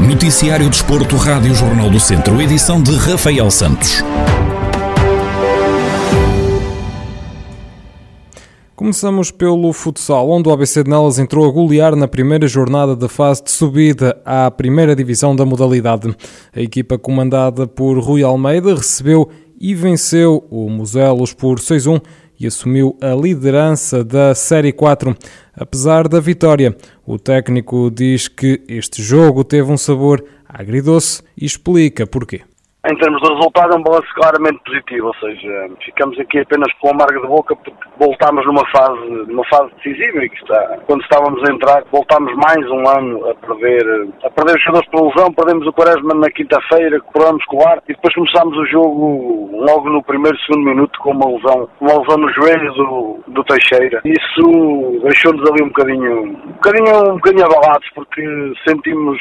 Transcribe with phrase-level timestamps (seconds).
[0.00, 4.02] Noticiário Desporto, Rádio Jornal do Centro, edição de Rafael Santos.
[8.74, 13.08] Começamos pelo futsal, onde o ABC de Nelas entrou a golear na primeira jornada da
[13.08, 16.12] fase de subida à primeira divisão da modalidade.
[16.52, 19.28] A equipa comandada por Rui Almeida recebeu
[19.62, 22.02] e venceu o Muselos por 6-1
[22.38, 25.16] e assumiu a liderança da Série 4.
[25.54, 26.76] Apesar da vitória,
[27.06, 32.40] o técnico diz que este jogo teve um sabor agridoce e explica porquê.
[32.84, 36.88] Em termos de resultado, é um balanço claramente positivo, ou seja, ficamos aqui apenas com
[36.88, 41.00] a amarga de boca porque voltámos numa fase, numa fase decisiva e que está, quando
[41.02, 45.32] estávamos a entrar, voltámos mais um ano a perder, a perder os jogadores por lesão,
[45.32, 49.88] perdemos o Quaresma na quinta-feira, perdemos com o ar e depois começámos o jogo logo
[49.88, 54.02] no primeiro, segundo minuto com uma lesão, uma lesão no joelho do, do Teixeira.
[54.04, 58.22] Isso deixou-nos ali um bocadinho, um bocadinho, um bocadinho abalados porque
[58.66, 59.20] sentimos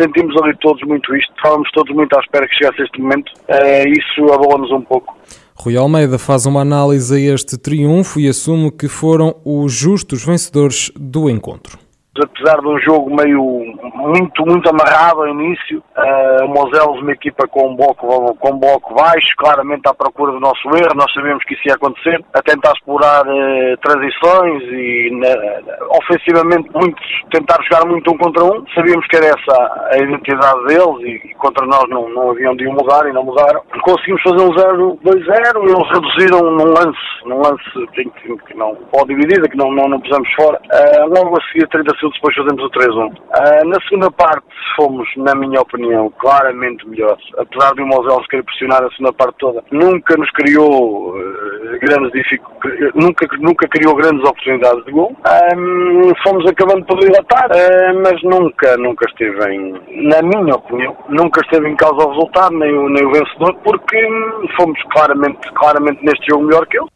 [0.00, 3.88] sentimos ali todos muito isto, estávamos todos muito à espera que chegasse este momento, uh,
[3.88, 5.16] isso abalou-nos um pouco.
[5.54, 10.90] Rui Almeida faz uma análise a este triunfo e assume que foram os justos vencedores
[10.96, 11.81] do encontro
[12.20, 13.42] apesar de um jogo meio
[13.94, 18.94] muito, muito amarrado ao início, uh, o Moselos, uma equipa com um, bloco, com bloco
[18.94, 22.72] baixo, claramente à procura do nosso erro, nós sabíamos que isso ia acontecer, a tentar
[22.72, 25.10] explorar uh, transições e
[26.02, 31.00] ofensivamente muitos, tentar jogar muito um contra um, sabíamos que era essa a identidade deles
[31.00, 33.62] e, e contra nós não, não haviam de mudar e não mudaram.
[33.82, 39.12] Conseguimos fazer um 0-2-0 e eles reduziram num lance, num lance que, que não pode
[39.14, 40.60] dividida, que não, não, não pusemos fora.
[40.72, 43.12] Uh, logo a seguir 30 depois fazemos o 3-1.
[43.12, 47.24] Uh, ah, na segunda parte fomos, na minha opinião, claramente melhores.
[47.36, 52.12] Apesar de o Moselos querer pressionar a segunda parte toda, nunca nos criou uh, grandes
[52.12, 55.16] dificuldades, nunca, nunca criou grandes oportunidades de gol.
[55.24, 55.48] Ah,
[56.22, 61.68] fomos acabando por dilatar, uh, mas nunca, nunca esteve em, na minha opinião, nunca esteve
[61.68, 63.98] em causa o resultado, nem o, nem o vencedor, porque
[64.56, 66.88] fomos claramente, claramente neste jogo melhor que ele.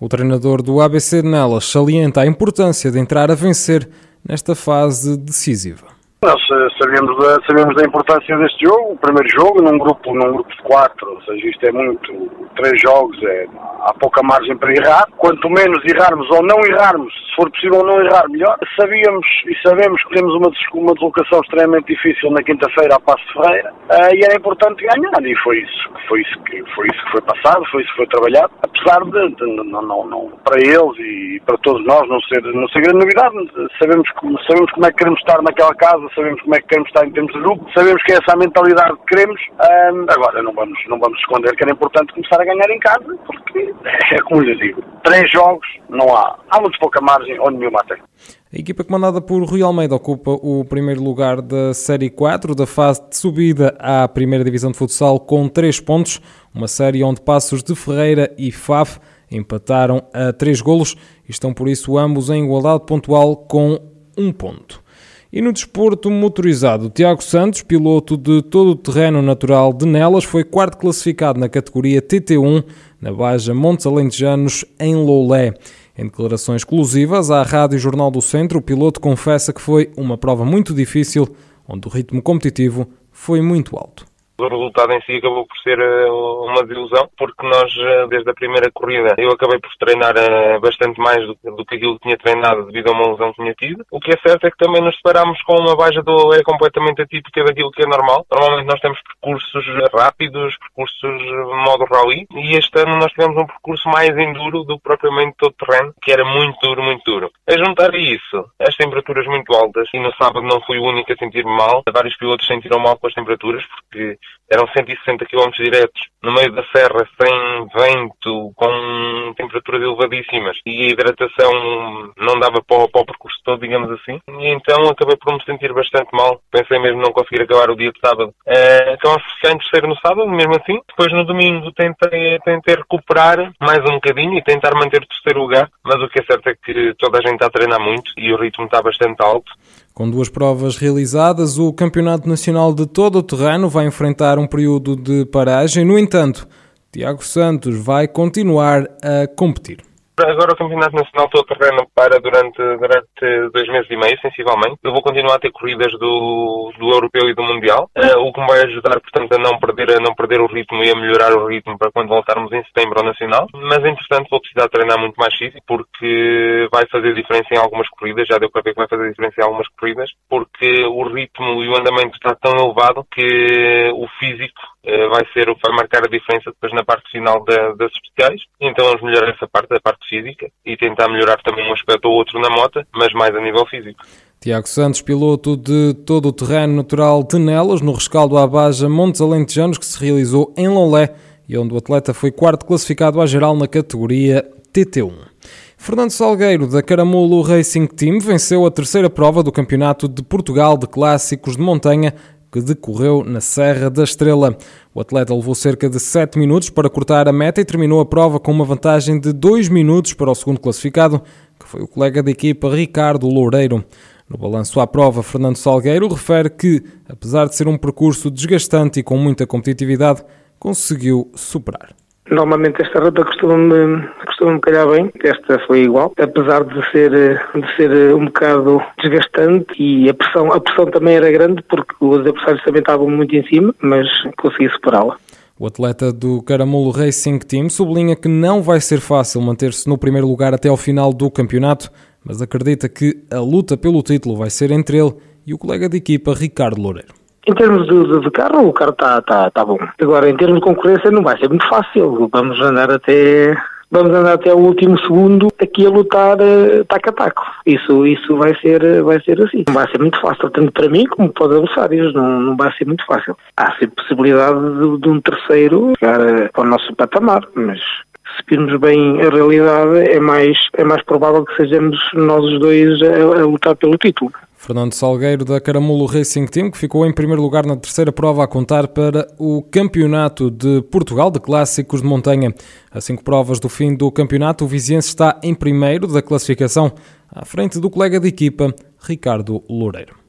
[0.00, 3.88] O treinador do ABC Nelas salienta a importância de entrar a vencer
[4.26, 5.93] nesta fase decisiva.
[6.24, 10.32] Nós eh, sabemos da, sabemos da importância deste jogo, o primeiro jogo num grupo, num
[10.32, 13.46] grupo de quatro, ou seja, isto é muito, três jogos, é,
[13.82, 15.04] há pouca margem para errar.
[15.18, 18.56] Quanto menos errarmos ou não errarmos, se for possível não errar melhor.
[18.78, 23.72] Sabíamos e sabemos que temos uma, uma deslocação extremamente difícil na quinta-feira à Passo Ferreira
[23.90, 27.22] uh, e era importante ganhar e foi isso, foi isso que foi isso que foi
[27.22, 28.52] passado, foi isso que foi trabalhado.
[28.62, 32.68] Apesar de, de não, não, não, para eles e para todos nós não ser, não
[32.68, 33.34] ser grande novidade,
[33.78, 34.08] sabemos,
[34.46, 37.12] sabemos como é que queremos estar naquela casa, sabemos como é que queremos estar em
[37.12, 39.40] termos de grupo, sabemos que é essa a mentalidade que queremos.
[39.52, 43.16] Um, agora, não vamos, não vamos esconder que era importante começar a ganhar em casa,
[43.26, 43.74] porque
[44.12, 47.96] é como lhe digo, três jogos, não há, há muito pouca margem ou nenhuma até.
[47.96, 53.02] A equipa comandada por Rui Almeida ocupa o primeiro lugar da Série 4 da fase
[53.08, 56.20] de subida à primeira divisão de futsal com 3 pontos,
[56.54, 60.94] uma série onde Passos de Ferreira e FAF empataram a 3 golos
[61.28, 63.76] e estão por isso ambos em igualdade pontual com
[64.16, 64.83] 1 ponto.
[65.36, 70.44] E no desporto motorizado, Tiago Santos, piloto de todo o terreno natural de Nelas, foi
[70.44, 72.62] quarto classificado na categoria TT1
[73.00, 75.52] na Baja Montes Alentejanos, em Loulé.
[75.98, 80.44] Em declarações exclusivas à Rádio Jornal do Centro, o piloto confessa que foi uma prova
[80.44, 81.26] muito difícil,
[81.66, 84.06] onde o ritmo competitivo foi muito alto.
[84.36, 88.34] O resultado em si acabou por ser eh, uma desilusão, porque nós, eh, desde a
[88.34, 92.66] primeira corrida, eu acabei por treinar eh, bastante mais do, que aquilo que tinha treinado
[92.66, 93.86] devido a uma lesão que tinha tido.
[93.92, 97.02] O que é certo é que também nos separámos com uma baixa do é completamente
[97.02, 98.26] atípica daquilo que é normal.
[98.32, 101.22] Normalmente nós temos percursos rápidos, percursos
[101.64, 105.54] modo rally, e este ano nós tivemos um percurso mais enduro do que propriamente todo
[105.54, 107.30] terreno, que era muito duro, muito duro.
[107.48, 111.12] A juntar a isso, as temperaturas muito altas, e no sábado não fui o único
[111.12, 114.18] a sentir-me mal, vários pilotos sentiram mal com as temperaturas, porque
[114.50, 120.88] eram 160 km diretos no meio da serra, sem vento, com temperaturas elevadíssimas e a
[120.88, 124.20] hidratação não dava para, para o percurso todo, digamos assim.
[124.28, 126.40] E então acabei por me sentir bastante mal.
[126.50, 128.34] Pensei mesmo não conseguir acabar o dia de sábado.
[128.46, 130.80] Uh, então fiquei em terceiro no sábado, mesmo assim.
[130.88, 135.68] Depois no domingo tentei, tentei recuperar mais um bocadinho e tentar manter o terceiro lugar,
[135.82, 138.32] mas o que é certo é que toda a gente está a treinar muito e
[138.32, 139.52] o ritmo está bastante alto.
[139.94, 144.96] Com duas provas realizadas, o Campeonato Nacional de Todo o Terreno vai enfrentar um período
[144.96, 145.84] de paragem.
[145.84, 146.48] No entanto,
[146.90, 149.78] Tiago Santos vai continuar a competir.
[150.16, 154.78] Agora o Campeonato Nacional todo terreno para durante, durante dois meses e meio, sensivelmente.
[154.84, 158.40] Eu vou continuar a ter corridas do, do Europeu e do Mundial, uh, o que
[158.40, 161.34] me vai ajudar, portanto, a não, perder, a não perder o ritmo e a melhorar
[161.34, 163.48] o ritmo para quando voltarmos em setembro ao Nacional.
[163.54, 168.28] Mas, entretanto, vou precisar treinar muito mais físico, porque vai fazer diferença em algumas corridas,
[168.30, 171.68] já deu para ver que vai fazer diferença em algumas corridas, porque o ritmo e
[171.68, 176.04] o andamento está tão elevado que o físico uh, vai ser o que vai marcar
[176.04, 178.40] a diferença depois na parte final da, das especiais.
[178.60, 182.14] Então vamos melhorar essa parte, da parte física, e tentar melhorar também um aspecto ou
[182.14, 184.04] outro na moto, mas mais a nível físico.
[184.40, 189.20] Tiago Santos, piloto de todo o terreno natural de Nelas, no rescaldo à Baja Montes
[189.20, 191.14] Alentejanos, que se realizou em Lolé,
[191.48, 195.12] e onde o atleta foi quarto classificado à geral na categoria TT1.
[195.76, 200.86] Fernando Salgueiro, da Caramulo Racing Team, venceu a terceira prova do Campeonato de Portugal de
[200.86, 202.14] Clássicos de Montanha,
[202.54, 204.56] que decorreu na Serra da Estrela.
[204.94, 208.38] O atleta levou cerca de 7 minutos para cortar a meta e terminou a prova
[208.38, 211.20] com uma vantagem de 2 minutos para o segundo classificado,
[211.58, 213.84] que foi o colega da equipa Ricardo Loureiro.
[214.30, 219.02] No balanço à prova, Fernando Salgueiro refere que, apesar de ser um percurso desgastante e
[219.02, 220.22] com muita competitividade,
[220.56, 221.88] conseguiu superar.
[222.30, 224.08] Normalmente esta ruta costuma-me
[224.44, 230.08] costuma calhar bem, esta foi igual, apesar de ser, de ser um bocado desgastante e
[230.08, 233.74] a pressão, a pressão também era grande porque os adversários também estavam muito em cima,
[233.80, 234.06] mas
[234.36, 235.16] consegui superá-la.
[235.58, 240.26] O atleta do Caramulo Racing Team sublinha que não vai ser fácil manter-se no primeiro
[240.26, 241.90] lugar até ao final do campeonato,
[242.24, 245.14] mas acredita que a luta pelo título vai ser entre ele
[245.46, 247.14] e o colega de equipa Ricardo Loureiro.
[247.46, 249.76] Em termos de, de, de carro, o carro está tá, tá bom.
[250.00, 252.28] Agora, em termos de concorrência, não vai ser muito fácil.
[252.32, 253.54] Vamos andar até
[253.90, 257.46] vamos andar até o último segundo aqui a lutar uh, taco a taco.
[257.66, 259.64] Isso, isso vai, ser, vai ser assim.
[259.66, 262.14] Não vai ser muito fácil, tanto para mim como para os adversários.
[262.14, 263.36] Não, não vai ser muito fácil.
[263.56, 267.80] Há sempre possibilidade de, de um terceiro chegar uh, ao nosso patamar, mas
[268.36, 273.00] se virmos bem a realidade, é mais, é mais provável que sejamos nós os dois
[273.02, 274.32] a, a lutar pelo título.
[274.64, 278.46] Fernando Salgueiro da Caramulo Racing Team, que ficou em primeiro lugar na terceira prova a
[278.46, 282.54] contar para o Campeonato de Portugal de Clássicos de Montanha.
[282.90, 286.90] A cinco provas do fim do campeonato, o Viziense está em primeiro da classificação,
[287.30, 290.23] à frente do colega de equipa, Ricardo Loureiro.